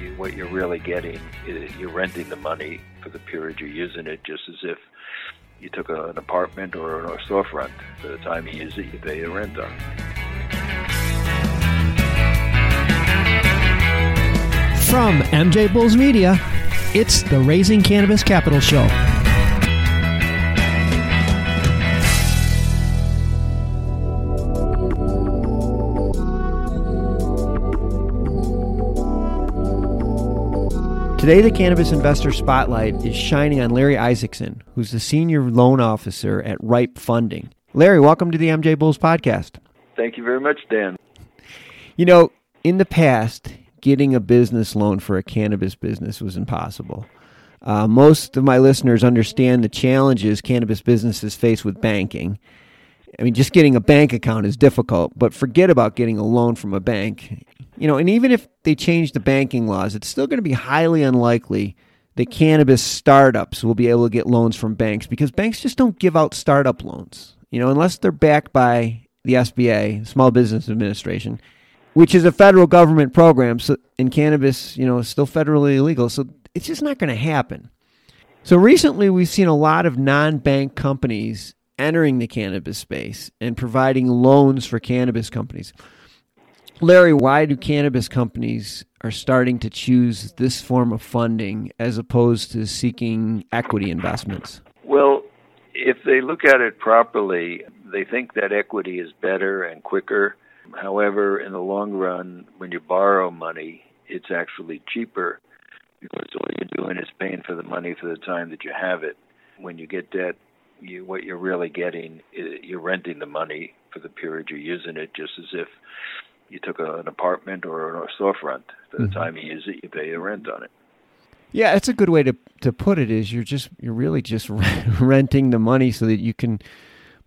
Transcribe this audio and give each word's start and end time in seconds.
you, 0.00 0.14
what 0.16 0.34
you're 0.34 0.48
really 0.48 0.78
getting 0.78 1.20
is 1.46 1.74
you're 1.76 1.90
renting 1.90 2.28
the 2.28 2.36
money 2.36 2.80
for 3.02 3.08
the 3.08 3.18
period 3.18 3.60
you're 3.60 3.68
using 3.68 4.06
it, 4.06 4.22
just 4.24 4.42
as 4.48 4.56
if 4.62 4.78
you 5.60 5.68
took 5.68 5.88
a, 5.88 6.06
an 6.06 6.18
apartment 6.18 6.76
or 6.76 7.04
a 7.04 7.18
storefront. 7.18 7.70
For 8.00 8.08
the 8.08 8.18
time 8.18 8.46
you 8.46 8.60
use 8.64 8.76
it, 8.78 8.86
you 8.92 8.98
pay 8.98 9.20
the 9.20 9.30
rent 9.30 9.58
on. 9.58 9.72
From 14.88 15.20
MJ 15.32 15.70
Bulls 15.72 15.96
Media, 15.96 16.38
it's 16.94 17.22
the 17.22 17.38
Raising 17.38 17.82
Cannabis 17.82 18.22
Capital 18.22 18.60
Show. 18.60 18.86
Today, 31.18 31.42
the 31.42 31.50
Cannabis 31.50 31.90
Investor 31.90 32.30
Spotlight 32.30 33.04
is 33.04 33.16
shining 33.16 33.60
on 33.60 33.70
Larry 33.70 33.98
Isaacson, 33.98 34.62
who's 34.76 34.92
the 34.92 35.00
Senior 35.00 35.42
Loan 35.42 35.80
Officer 35.80 36.40
at 36.42 36.56
Ripe 36.62 36.96
Funding. 36.96 37.50
Larry, 37.74 37.98
welcome 37.98 38.30
to 38.30 38.38
the 38.38 38.46
MJ 38.46 38.78
Bulls 38.78 38.98
Podcast. 38.98 39.56
Thank 39.96 40.16
you 40.16 40.22
very 40.22 40.38
much, 40.38 40.60
Dan. 40.70 40.96
You 41.96 42.06
know, 42.06 42.30
in 42.62 42.78
the 42.78 42.86
past, 42.86 43.52
getting 43.80 44.14
a 44.14 44.20
business 44.20 44.76
loan 44.76 45.00
for 45.00 45.18
a 45.18 45.24
cannabis 45.24 45.74
business 45.74 46.20
was 46.20 46.36
impossible. 46.36 47.04
Uh, 47.62 47.88
most 47.88 48.36
of 48.36 48.44
my 48.44 48.58
listeners 48.58 49.02
understand 49.02 49.64
the 49.64 49.68
challenges 49.68 50.40
cannabis 50.40 50.80
businesses 50.82 51.34
face 51.34 51.64
with 51.64 51.80
banking. 51.80 52.38
I 53.18 53.24
mean, 53.24 53.34
just 53.34 53.52
getting 53.52 53.74
a 53.74 53.80
bank 53.80 54.12
account 54.12 54.46
is 54.46 54.56
difficult, 54.56 55.18
but 55.18 55.34
forget 55.34 55.68
about 55.68 55.96
getting 55.96 56.16
a 56.16 56.24
loan 56.24 56.54
from 56.54 56.72
a 56.72 56.80
bank. 56.80 57.44
You 57.78 57.86
know, 57.86 57.96
and 57.96 58.10
even 58.10 58.32
if 58.32 58.48
they 58.64 58.74
change 58.74 59.12
the 59.12 59.20
banking 59.20 59.66
laws, 59.66 59.94
it's 59.94 60.08
still 60.08 60.26
going 60.26 60.38
to 60.38 60.42
be 60.42 60.52
highly 60.52 61.02
unlikely 61.02 61.76
that 62.16 62.30
cannabis 62.30 62.82
startups 62.82 63.62
will 63.62 63.76
be 63.76 63.86
able 63.86 64.06
to 64.06 64.12
get 64.12 64.26
loans 64.26 64.56
from 64.56 64.74
banks 64.74 65.06
because 65.06 65.30
banks 65.30 65.60
just 65.60 65.78
don't 65.78 65.98
give 65.98 66.16
out 66.16 66.34
startup 66.34 66.82
loans. 66.82 67.36
You 67.50 67.60
know, 67.60 67.70
unless 67.70 67.96
they're 67.96 68.10
backed 68.10 68.52
by 68.52 69.06
the 69.24 69.34
SBA, 69.34 70.06
Small 70.06 70.30
Business 70.32 70.68
Administration, 70.68 71.40
which 71.94 72.14
is 72.14 72.24
a 72.24 72.32
federal 72.32 72.66
government 72.66 73.14
program. 73.14 73.60
So 73.60 73.76
in 73.98 74.10
cannabis, 74.10 74.76
you 74.76 74.84
know, 74.84 74.98
it's 74.98 75.08
still 75.08 75.26
federally 75.26 75.76
illegal. 75.76 76.08
So 76.08 76.26
it's 76.54 76.66
just 76.66 76.82
not 76.82 76.98
going 76.98 77.08
to 77.08 77.14
happen. 77.14 77.70
So 78.42 78.56
recently, 78.56 79.10
we've 79.10 79.28
seen 79.28 79.46
a 79.46 79.56
lot 79.56 79.86
of 79.86 79.98
non-bank 79.98 80.74
companies 80.74 81.54
entering 81.78 82.18
the 82.18 82.26
cannabis 82.26 82.78
space 82.78 83.30
and 83.40 83.56
providing 83.56 84.08
loans 84.08 84.66
for 84.66 84.80
cannabis 84.80 85.30
companies. 85.30 85.72
Larry, 86.80 87.12
why 87.12 87.44
do 87.44 87.56
cannabis 87.56 88.08
companies 88.08 88.84
are 89.00 89.10
starting 89.10 89.58
to 89.60 89.70
choose 89.70 90.32
this 90.32 90.60
form 90.60 90.92
of 90.92 91.02
funding 91.02 91.72
as 91.78 91.98
opposed 91.98 92.52
to 92.52 92.66
seeking 92.66 93.44
equity 93.50 93.90
investments? 93.90 94.60
Well, 94.84 95.22
if 95.74 95.96
they 96.04 96.20
look 96.20 96.44
at 96.44 96.60
it 96.60 96.78
properly, 96.78 97.62
they 97.92 98.04
think 98.04 98.34
that 98.34 98.52
equity 98.52 99.00
is 99.00 99.10
better 99.20 99.64
and 99.64 99.82
quicker. 99.82 100.36
However, 100.80 101.40
in 101.40 101.52
the 101.52 101.60
long 101.60 101.92
run, 101.92 102.46
when 102.58 102.70
you 102.70 102.78
borrow 102.80 103.30
money, 103.30 103.82
it's 104.06 104.30
actually 104.30 104.80
cheaper 104.92 105.40
because 106.00 106.28
all 106.36 106.46
you're 106.58 106.84
doing 106.86 106.96
is 106.98 107.08
paying 107.18 107.42
for 107.44 107.56
the 107.56 107.62
money 107.64 107.96
for 108.00 108.08
the 108.08 108.16
time 108.16 108.50
that 108.50 108.62
you 108.62 108.72
have 108.78 109.02
it. 109.02 109.16
When 109.58 109.78
you 109.78 109.88
get 109.88 110.12
debt, 110.12 110.36
you, 110.80 111.04
what 111.04 111.24
you're 111.24 111.36
really 111.36 111.68
getting, 111.68 112.20
eh, 112.36 112.58
you're 112.62 112.80
renting 112.80 113.18
the 113.18 113.26
money 113.26 113.74
for 113.92 113.98
the 113.98 114.08
period 114.08 114.48
you're 114.50 114.58
using 114.58 114.96
it, 114.96 115.10
just 115.14 115.32
as 115.38 115.46
if 115.52 115.68
you 116.50 116.58
took 116.62 116.78
a, 116.78 116.96
an 116.96 117.08
apartment 117.08 117.64
or 117.64 118.02
a 118.02 118.08
storefront. 118.18 118.62
For 118.90 118.98
the 118.98 119.04
mm-hmm. 119.04 119.12
time 119.12 119.36
you 119.36 119.42
use 119.42 119.64
it, 119.66 119.80
you 119.82 119.88
pay 119.88 120.10
the 120.10 120.18
rent 120.18 120.48
on 120.48 120.62
it. 120.62 120.70
Yeah, 121.52 121.72
that's 121.72 121.88
a 121.88 121.94
good 121.94 122.08
way 122.08 122.22
to 122.22 122.36
to 122.60 122.72
put 122.72 122.98
it. 122.98 123.10
Is 123.10 123.32
you're 123.32 123.44
just 123.44 123.70
you're 123.80 123.94
really 123.94 124.22
just 124.22 124.48
renting 125.00 125.50
the 125.50 125.58
money 125.58 125.90
so 125.90 126.06
that 126.06 126.20
you 126.20 126.34
can 126.34 126.60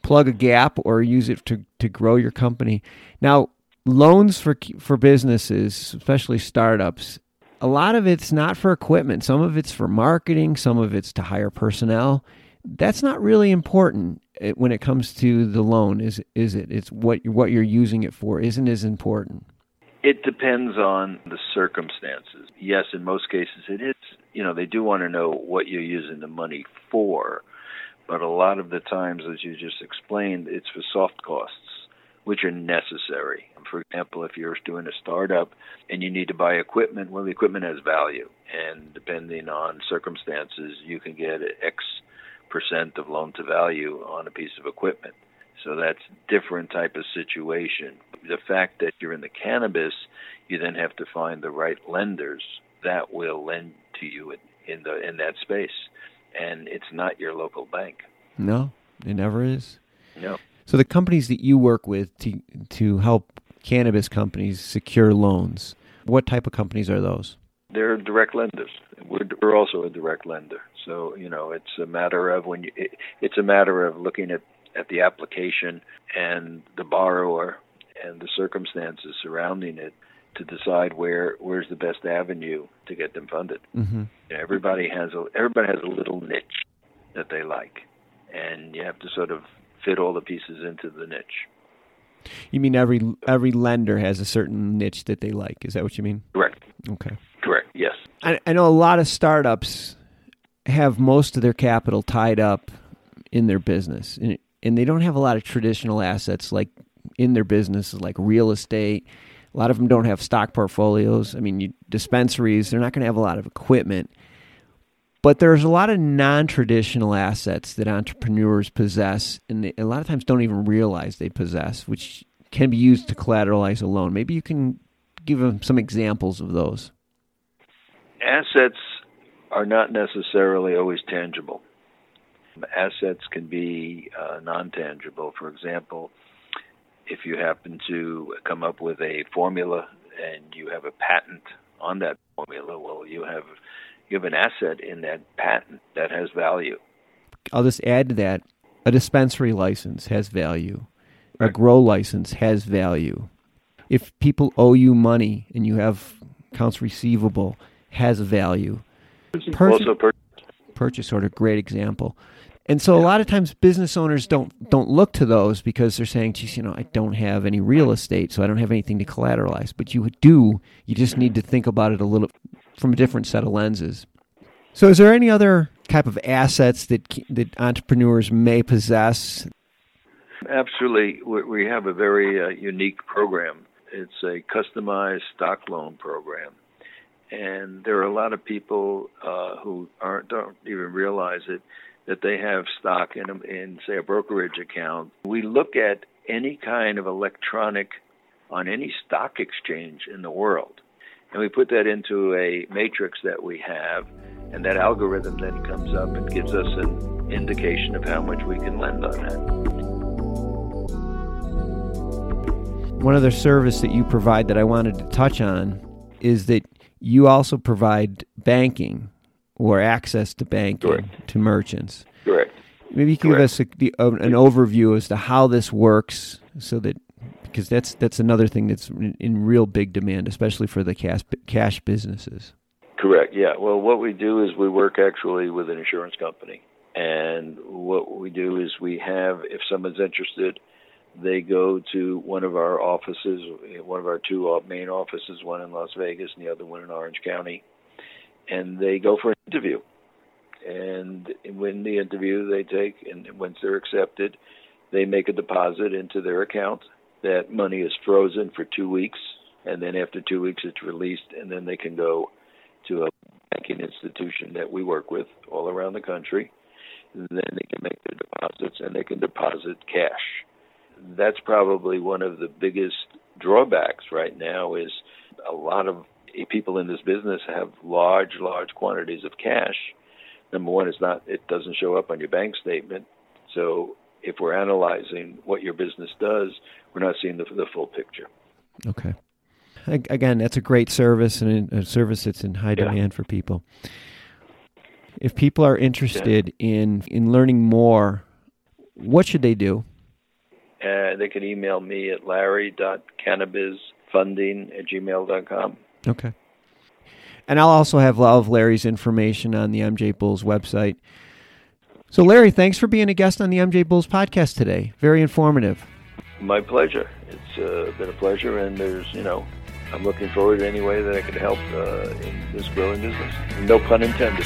plug 0.04 0.28
a 0.28 0.32
gap 0.32 0.80
or 0.86 1.02
use 1.02 1.30
it 1.30 1.46
to 1.46 1.66
to 1.80 1.90
grow 1.90 2.16
your 2.16 2.32
company. 2.32 2.84
Now, 3.20 3.50
loans 3.86 4.40
for 4.40 4.58
for 4.80 4.98
businesses, 4.98 5.96
especially 5.96 6.38
startups, 6.38 7.20
a 7.62 7.68
lot 7.68 7.96
of 7.96 8.08
it's 8.08 8.32
not 8.32 8.58
for 8.58 8.72
equipment. 8.72 9.24
Some 9.24 9.42
of 9.42 9.58
it's 9.58 9.72
for 9.72 9.88
marketing. 9.88 10.56
Some 10.56 10.78
of 10.78 10.94
it's 10.94 11.14
to 11.14 11.24
hire 11.24 11.50
personnel. 11.50 12.24
That's 12.64 13.02
not 13.02 13.22
really 13.22 13.50
important 13.50 14.21
it, 14.40 14.58
when 14.58 14.72
it 14.72 14.82
comes 14.82 15.14
to 15.16 15.46
the 15.46 15.62
loan, 15.62 16.00
is 16.02 16.22
is 16.36 16.56
it? 16.56 16.72
It's 16.72 16.92
what 16.92 17.26
what 17.26 17.52
you're 17.52 17.64
using 17.64 18.04
it 18.04 18.14
for 18.14 18.40
isn't 18.40 18.68
as 18.68 18.84
important. 18.84 19.46
It 20.04 20.24
depends 20.24 20.78
on 20.78 21.20
the 21.26 21.38
circumstances. 21.54 22.50
Yes, 22.60 22.86
in 22.94 23.04
most 23.04 23.30
cases 23.30 23.64
it 23.68 23.82
is. 23.82 23.96
You 24.34 24.44
know, 24.44 24.54
they 24.54 24.66
do 24.66 24.84
want 24.84 25.04
to 25.04 25.10
know 25.10 25.32
what 25.32 25.68
you're 25.68 25.82
using 25.82 26.22
the 26.22 26.28
money 26.28 26.66
for, 26.90 27.44
but 28.08 28.22
a 28.22 28.30
lot 28.30 28.58
of 28.58 28.70
the 28.70 28.80
times, 28.80 29.24
as 29.32 29.44
you 29.44 29.56
just 29.56 29.82
explained, 29.82 30.48
it's 30.50 30.68
for 30.74 30.82
soft 30.92 31.22
costs, 31.22 31.88
which 32.24 32.44
are 32.44 32.52
necessary. 32.52 33.46
For 33.70 33.82
example, 33.82 34.24
if 34.24 34.38
you're 34.38 34.58
doing 34.66 34.88
a 34.88 34.92
startup 35.02 35.52
and 35.90 36.02
you 36.02 36.10
need 36.10 36.30
to 36.30 36.34
buy 36.34 36.54
equipment, 36.54 37.12
well, 37.12 37.24
the 37.24 37.32
equipment 37.32 37.66
has 37.66 37.78
value, 37.86 38.28
and 38.52 38.94
depending 38.94 39.50
on 39.50 39.82
circumstances, 39.88 40.78
you 40.84 41.00
can 41.00 41.14
get 41.14 41.42
X 41.64 41.84
of 42.98 43.10
loan 43.10 43.34
to 43.34 43.44
value 43.44 44.04
on 44.08 44.28
a 44.28 44.32
piece 44.32 44.52
of 44.60 44.66
equipment. 44.66 45.14
So 45.64 45.76
that's 45.76 46.00
different 46.28 46.72
type 46.72 46.96
of 46.96 47.04
situation. 47.14 47.98
The 48.28 48.38
fact 48.48 48.80
that 48.80 48.94
you're 49.00 49.14
in 49.14 49.22
the 49.22 49.30
cannabis, 49.30 49.94
you 50.48 50.58
then 50.58 50.76
have 50.76 50.96
to 50.98 51.06
find 51.14 51.42
the 51.42 51.52
right 51.52 51.78
lenders 51.88 52.44
that 52.84 53.14
will 53.14 53.46
lend 53.46 53.74
to 54.00 54.06
you 54.06 54.32
in, 54.32 54.40
in 54.68 54.84
the 54.84 55.08
in 55.08 55.18
that 55.18 55.36
space, 55.42 55.70
and 56.40 56.68
it's 56.68 56.92
not 56.92 57.20
your 57.20 57.34
local 57.36 57.66
bank. 57.66 58.00
No, 58.38 58.72
it 59.06 59.14
never 59.14 59.44
is. 59.44 59.80
No. 60.20 60.38
So 60.66 60.78
the 60.78 60.86
companies 60.86 61.28
that 61.28 61.44
you 61.44 61.58
work 61.58 61.86
with 61.86 62.18
to 62.20 62.42
to 62.70 63.00
help 63.00 63.40
cannabis 63.64 64.10
companies 64.10 64.60
secure 64.60 65.14
loans, 65.14 65.76
what 66.06 66.26
type 66.26 66.48
of 66.48 66.54
companies 66.54 66.90
are 66.90 67.02
those? 67.02 67.38
They're 67.74 67.98
direct 67.98 68.36
lenders. 68.36 68.72
We're, 69.08 69.28
we're 69.42 69.56
also 69.56 69.84
a 69.84 69.90
direct 69.90 70.26
lender. 70.26 70.62
So 70.86 71.16
you 71.16 71.30
know, 71.30 71.52
it's 71.52 71.78
a 71.82 71.86
matter 71.86 72.30
of 72.30 72.46
when 72.46 72.64
you. 72.64 72.72
It, 72.76 72.92
it's 73.22 73.38
a 73.38 73.44
matter 73.44 73.86
of 73.86 73.98
looking 73.98 74.32
at 74.32 74.42
at 74.76 74.88
the 74.88 75.02
application 75.02 75.82
and 76.16 76.64
the 76.78 76.84
borrower 76.84 77.58
and 78.04 78.22
the 78.22 78.28
circumstances 78.36 79.16
surrounding 79.22 79.78
it 79.78 79.94
to 80.36 80.44
decide 80.44 80.94
where 80.94 81.36
where's 81.40 81.68
the 81.70 81.76
best 81.76 82.06
avenue 82.06 82.68
to 82.88 82.96
get 82.96 83.14
them 83.14 83.28
funded. 83.28 83.60
Mm-hmm. 83.76 84.04
You 84.30 84.38
know, 84.38 84.42
everybody 84.42 84.90
has 84.90 85.12
a 85.14 85.26
everybody 85.36 85.68
has 85.68 85.80
a 85.84 85.88
little 85.88 86.22
niche 86.22 86.64
that 87.16 87.28
they 87.30 87.44
like, 87.44 87.82
and 88.34 88.76
you 88.76 88.84
have 88.84 89.00
to 89.00 89.08
sort 89.14 89.32
of 89.32 89.42
fit 89.84 90.00
all 90.00 90.14
the 90.14 90.22
pieces 90.22 90.64
into 90.66 90.90
the 90.90 91.06
niche. 91.06 91.48
You 92.52 92.60
mean 92.60 92.76
every 92.76 93.02
every 93.28 93.52
lender 93.52 93.98
has 93.98 94.20
a 94.20 94.26
certain 94.26 94.78
niche 94.78 95.06
that 95.06 95.22
they 95.22 95.32
like? 95.32 95.66
Is 95.66 95.74
that 95.74 95.84
what 95.84 95.98
you 95.98 96.04
mean? 96.04 96.24
Correct. 96.34 96.64
Okay. 96.90 97.18
I, 98.24 98.40
I 98.46 98.54
know 98.54 98.68
a 98.68 98.70
lot 98.70 99.00
of 99.00 99.08
startups 99.08 99.96
have 100.66 101.00
most 101.00 101.36
of 101.36 101.42
their 101.42 101.54
capital 101.54 102.02
tied 102.02 102.40
up 102.40 102.72
in 103.32 103.48
their 103.48 103.60
business, 103.60 104.18
and, 104.18 104.38
and 104.62 104.78
they 104.78 104.86
don't 104.86 105.02
have 105.02 105.16
a 105.16 105.20
lot 105.20 105.38
of 105.38 105.44
traditional 105.44 106.02
assets 106.02 106.52
like 106.52 106.70
in 107.18 107.34
their 107.34 107.44
business, 107.44 107.94
like 107.94 108.16
real 108.18 108.52
estate. 108.52 109.06
A 109.54 109.58
lot 109.58 109.72
of 109.72 109.78
them 109.78 109.88
don't 109.88 110.06
have 110.06 110.22
stock 110.22 110.54
portfolios. 110.54 111.36
I 111.36 111.40
mean, 111.40 111.60
you, 111.60 111.74
dispensaries, 111.90 112.70
they're 112.70 112.80
not 112.80 112.94
going 112.94 113.02
to 113.02 113.08
have 113.08 113.18
a 113.18 113.22
lot 113.22 113.38
of 113.38 113.46
equipment. 113.46 114.12
But 115.22 115.40
there's 115.40 115.64
a 115.64 115.70
lot 115.70 115.90
of 115.90 116.00
non 116.00 116.48
traditional 116.48 117.14
assets 117.14 117.74
that 117.76 117.88
entrepreneurs 117.88 118.70
possess, 118.70 119.40
and 119.50 119.64
they, 119.64 119.74
a 119.78 119.84
lot 119.84 120.02
of 120.02 120.08
times 120.08 120.24
don't 120.24 120.42
even 120.42 120.66
realize 120.66 121.18
they 121.18 121.30
possess, 121.30 121.88
which 121.88 122.26
can 122.50 122.70
be 122.70 122.78
used 122.78 123.08
to 123.10 123.16
collateralize 123.16 123.82
a 123.82 123.88
loan. 123.88 124.14
Maybe 124.14 124.34
you 124.34 124.42
can 124.42 124.80
give 125.24 125.40
them 125.40 125.62
some 125.62 125.78
examples 125.78 126.42
of 126.42 126.54
those. 126.54 126.92
Assets 128.24 128.78
are 129.52 129.66
not 129.66 129.92
necessarily 129.92 130.76
always 130.76 131.00
tangible. 131.08 131.62
Assets 132.76 133.22
can 133.32 133.48
be 133.48 134.10
uh, 134.18 134.40
non 134.42 134.72
tangible. 134.72 135.34
For 135.38 135.50
example, 135.50 136.12
if 137.08 137.20
you 137.26 137.38
happen 137.38 137.80
to 137.88 138.36
come 138.44 138.64
up 138.64 138.82
with 138.82 139.00
a 139.02 139.24
formula 139.34 139.88
and 140.22 140.44
you 140.54 140.70
have 140.70 140.86
a 140.86 140.92
patent 140.92 141.44
on 141.80 142.00
that 142.00 142.18
formula, 142.36 142.78
well, 142.78 143.06
you 143.06 143.24
have 143.24 143.44
you 144.10 144.18
have 144.18 144.26
an 144.26 144.34
asset 144.34 144.82
in 144.82 145.02
that 145.02 145.22
patent 145.38 145.82
that 145.96 146.12
has 146.12 146.30
value. 146.36 146.78
I'll 147.54 147.64
just 147.64 147.84
add 147.86 148.10
to 148.10 148.16
that: 148.16 148.42
a 148.86 148.92
dispensary 148.92 149.54
license 149.54 150.08
has 150.08 150.28
value. 150.28 150.86
A 151.40 151.50
grow 151.50 151.80
license 151.80 152.34
has 152.34 152.66
value. 152.66 153.28
If 153.90 154.18
people 154.20 154.54
owe 154.58 154.74
you 154.74 154.94
money 154.94 155.48
and 155.56 155.66
you 155.66 155.78
have 155.78 156.14
accounts 156.54 156.82
receivable, 156.84 157.58
has 157.92 158.20
value. 158.20 158.82
Purchase, 159.52 159.88
also 159.88 160.12
purchase 160.76 161.14
order, 161.14 161.30
great 161.30 161.58
example. 161.58 162.18
And 162.68 162.82
so 162.82 162.96
a 162.96 163.00
lot 163.00 163.22
of 163.22 163.28
times 163.28 163.54
business 163.54 163.98
owners 163.98 164.28
don't 164.28 164.70
don't 164.70 164.90
look 164.90 165.14
to 165.14 165.26
those 165.26 165.62
because 165.62 165.98
they're 165.98 166.06
saying, 166.06 166.34
geez, 166.34 166.58
you 166.58 166.64
know, 166.64 166.74
I 166.76 166.84
don't 166.94 167.14
have 167.14 167.46
any 167.46 167.60
real 167.60 167.92
estate, 167.92 168.32
so 168.32 168.44
I 168.44 168.48
don't 168.48 168.58
have 168.58 168.72
anything 168.72 169.00
to 169.00 169.06
collateralize. 169.06 169.74
But 169.76 169.94
you 169.94 170.10
do. 170.22 170.62
You 170.86 170.96
just 170.96 171.18
need 171.18 171.36
to 171.36 171.42
think 171.42 171.68
about 171.68 171.92
it 171.92 172.02
a 172.02 172.06
little 172.06 172.30
from 172.78 172.94
a 172.94 172.96
different 172.96 173.28
set 173.28 173.44
of 173.44 173.50
lenses. 173.50 174.06
So 174.74 174.88
is 174.88 174.98
there 174.98 175.14
any 175.14 175.30
other 175.30 175.70
type 175.88 176.08
of 176.08 176.18
assets 176.24 176.86
that 176.86 177.20
that 177.30 177.60
entrepreneurs 177.60 178.32
may 178.32 178.64
possess? 178.64 179.48
Absolutely. 180.50 181.22
We 181.24 181.66
have 181.66 181.86
a 181.88 181.94
very 181.94 182.42
uh, 182.42 182.50
unique 182.50 183.06
program. 183.06 183.66
It's 183.92 184.24
a 184.24 184.42
customized 184.54 185.22
stock 185.36 185.68
loan 185.70 185.98
program. 185.98 186.54
And 187.32 187.84
there 187.86 187.98
are 187.98 188.04
a 188.04 188.14
lot 188.14 188.34
of 188.34 188.44
people 188.44 189.10
uh, 189.24 189.56
who 189.58 189.88
aren't 190.02 190.28
don't 190.28 190.58
even 190.66 190.92
realize 190.92 191.42
it 191.48 191.62
that 192.06 192.22
they 192.22 192.38
have 192.38 192.66
stock 192.80 193.16
in, 193.16 193.30
in 193.46 193.80
say 193.88 193.98
a 193.98 194.04
brokerage 194.04 194.58
account. 194.62 195.12
We 195.24 195.42
look 195.42 195.76
at 195.76 196.06
any 196.28 196.58
kind 196.58 196.98
of 196.98 197.08
electronic 197.08 197.92
on 198.50 198.68
any 198.68 198.94
stock 199.06 199.40
exchange 199.40 200.02
in 200.14 200.22
the 200.24 200.32
world, 200.32 200.82
and 201.32 201.40
we 201.40 201.48
put 201.48 201.70
that 201.70 201.88
into 201.88 202.36
a 202.36 202.66
matrix 202.74 203.20
that 203.24 203.42
we 203.42 203.64
have, 203.66 204.06
and 204.52 204.66
that 204.66 204.76
algorithm 204.76 205.38
then 205.38 205.64
comes 205.64 205.94
up 205.94 206.14
and 206.16 206.30
gives 206.30 206.54
us 206.54 206.68
an 206.78 207.32
indication 207.32 207.96
of 207.96 208.04
how 208.04 208.22
much 208.22 208.44
we 208.44 208.58
can 208.58 208.78
lend 208.78 209.06
on 209.06 209.12
that. 209.12 209.72
One 213.02 213.16
other 213.16 213.32
service 213.32 213.80
that 213.82 213.92
you 213.92 214.04
provide 214.04 214.50
that 214.50 214.58
I 214.58 214.66
wanted 214.66 214.98
to 215.00 215.06
touch 215.06 215.40
on 215.40 215.80
is 216.20 216.48
that 216.48 216.64
you 217.02 217.28
also 217.28 217.58
provide 217.58 218.24
banking 218.38 219.10
or 219.56 219.82
access 219.82 220.34
to 220.36 220.46
banking 220.46 220.90
Correct. 220.90 221.28
to 221.28 221.40
merchants. 221.40 222.06
Correct. 222.24 222.52
Maybe 222.92 223.12
you 223.12 223.18
can 223.18 223.32
Correct. 223.32 223.40
give 223.40 223.44
us 223.44 223.60
a, 223.60 223.66
the, 223.78 223.96
uh, 224.00 224.12
an 224.12 224.32
overview 224.32 224.96
as 224.96 225.08
to 225.10 225.16
how 225.16 225.48
this 225.48 225.74
works, 225.74 226.40
so 226.60 226.80
that 226.80 226.98
because 227.44 227.68
that's 227.68 227.96
that's 227.96 228.20
another 228.20 228.48
thing 228.48 228.68
that's 228.68 228.90
in, 228.90 229.16
in 229.20 229.46
real 229.46 229.66
big 229.66 229.94
demand, 229.94 230.28
especially 230.28 230.68
for 230.68 230.84
the 230.84 230.96
cash 230.96 231.22
cash 231.48 231.80
businesses. 231.82 232.54
Correct. 232.98 233.34
Yeah. 233.34 233.54
Well, 233.60 233.80
what 233.80 234.00
we 234.00 234.14
do 234.14 234.44
is 234.44 234.56
we 234.56 234.70
work 234.70 235.00
actually 235.00 235.50
with 235.50 235.70
an 235.70 235.78
insurance 235.80 236.16
company, 236.20 236.62
and 236.96 237.58
what 237.66 238.16
we 238.16 238.30
do 238.30 238.62
is 238.62 238.72
we 238.80 239.00
have 239.00 239.42
if 239.50 239.62
someone's 239.70 240.00
interested, 240.00 240.60
they 241.22 241.42
go 241.42 241.82
to 241.92 242.20
one 242.20 242.44
of 242.44 242.56
our 242.56 242.80
offices, 242.82 243.42
one 243.84 244.00
of 244.00 244.08
our 244.08 244.20
two 244.20 244.62
main 244.68 244.90
offices, 244.90 245.44
one 245.44 245.62
in 245.62 245.72
Las 245.72 245.90
Vegas 245.98 246.30
and 246.36 246.46
the 246.46 246.52
other 246.52 246.66
one 246.66 246.84
in 246.84 246.92
Orange 246.92 247.22
County, 247.26 247.64
and 248.50 248.80
they 248.80 249.00
go 249.00 249.18
for 249.22 249.32
an 249.32 249.38
interview. 249.48 249.80
And 250.68 251.28
when 251.54 251.84
the 251.84 251.98
interview 251.98 252.50
they 252.50 252.64
take, 252.64 252.96
and 253.10 253.28
once 253.40 253.58
they're 253.62 253.76
accepted, 253.76 254.38
they 254.92 255.06
make 255.06 255.28
a 255.28 255.34
deposit 255.34 255.94
into 255.94 256.22
their 256.22 256.42
account. 256.44 256.82
That 257.24 257.52
money 257.52 257.82
is 257.82 257.92
frozen 258.06 258.52
for 258.56 258.66
two 258.66 258.90
weeks, 258.90 259.20
and 259.66 259.82
then 259.82 259.96
after 259.96 260.22
two 260.22 260.42
weeks, 260.42 260.64
it's 260.66 260.84
released, 260.84 261.34
and 261.40 261.52
then 261.52 261.66
they 261.66 261.78
can 261.78 261.96
go 261.96 262.32
to 262.88 263.04
a 263.04 263.10
banking 263.52 263.80
institution 263.80 264.54
that 264.54 264.72
we 264.72 264.84
work 264.84 265.12
with 265.12 265.28
all 265.52 265.68
around 265.68 265.94
the 265.94 266.02
country. 266.02 266.52
And 267.14 267.28
then 267.30 267.42
they 267.52 267.68
can 267.70 267.84
make 267.84 268.00
their 268.04 268.18
deposits, 268.18 268.80
and 268.80 268.96
they 268.96 269.04
can 269.04 269.20
deposit 269.20 269.78
cash. 269.92 270.46
That's 271.18 271.40
probably 271.44 272.00
one 272.00 272.22
of 272.22 272.40
the 272.40 272.48
biggest 272.48 272.96
drawbacks 273.40 274.06
right 274.12 274.38
now. 274.38 274.76
Is 274.76 274.92
a 275.50 275.54
lot 275.54 275.88
of 275.88 276.06
people 276.50 276.78
in 276.78 276.88
this 276.88 277.02
business 277.06 277.42
have 277.48 277.72
large, 277.84 278.34
large 278.40 278.70
quantities 278.76 279.24
of 279.24 279.32
cash. 279.42 279.76
Number 280.54 280.72
one, 280.72 280.88
it's 280.88 281.02
not 281.02 281.24
it 281.28 281.48
doesn't 281.48 281.76
show 281.78 281.96
up 281.96 282.12
on 282.12 282.20
your 282.20 282.30
bank 282.30 282.56
statement. 282.62 283.06
So 283.54 283.96
if 284.22 284.36
we're 284.40 284.54
analyzing 284.54 285.40
what 285.46 285.62
your 285.62 285.74
business 285.74 286.10
does, 286.20 286.50
we're 286.94 287.02
not 287.02 287.16
seeing 287.22 287.38
the, 287.38 287.46
the 287.46 287.66
full 287.74 287.88
picture. 287.88 288.28
Okay. 288.88 289.14
Again, 289.88 290.38
that's 290.38 290.58
a 290.58 290.62
great 290.62 290.90
service 290.90 291.42
and 291.42 291.72
a 291.74 291.84
service 291.86 292.26
that's 292.26 292.44
in 292.44 292.56
high 292.56 292.76
Yeah. 292.78 292.86
demand 292.86 293.14
for 293.14 293.24
people. 293.24 293.64
If 295.20 295.36
people 295.36 295.66
are 295.66 295.78
interested 295.78 296.54
in 296.60 297.04
in 297.08 297.32
learning 297.32 297.62
more, 297.64 298.24
what 298.96 299.26
should 299.26 299.42
they 299.42 299.56
do? 299.56 299.84
Uh, 300.84 301.16
they 301.16 301.30
can 301.30 301.44
email 301.44 301.80
me 301.80 302.10
at 302.10 302.26
larry.cannabisfunding 302.26 304.78
at 304.78 304.88
gmail.com. 304.88 305.78
Okay. 306.08 306.34
And 307.48 307.60
I'll 307.60 307.70
also 307.70 308.00
have 308.00 308.20
all 308.20 308.40
of 308.40 308.50
Larry's 308.50 308.86
information 308.86 309.54
on 309.54 309.70
the 309.72 309.82
MJ 309.82 310.18
Bulls 310.18 310.44
website. 310.44 310.96
So, 312.10 312.24
Larry, 312.24 312.50
thanks 312.52 312.78
for 312.78 312.88
being 312.88 313.10
a 313.10 313.14
guest 313.14 313.42
on 313.42 313.50
the 313.50 313.58
MJ 313.58 313.86
Bulls 313.88 314.08
podcast 314.08 314.56
today. 314.58 314.94
Very 315.00 315.22
informative. 315.22 315.86
My 316.40 316.62
pleasure. 316.62 317.10
It's 317.30 317.58
uh, 317.58 317.92
been 317.98 318.10
a 318.10 318.14
pleasure, 318.14 318.60
and 318.60 318.78
there's, 318.78 319.12
you 319.14 319.24
know, 319.24 319.46
I'm 319.94 320.04
looking 320.04 320.30
forward 320.30 320.60
to 320.60 320.68
any 320.68 320.82
way 320.82 321.02
that 321.02 321.16
I 321.16 321.22
can 321.22 321.36
help 321.36 321.60
uh, 321.74 322.10
in 322.28 322.48
this 322.54 322.68
growing 322.70 323.02
business. 323.02 323.34
No 323.62 323.80
pun 323.80 324.04
intended. 324.04 324.46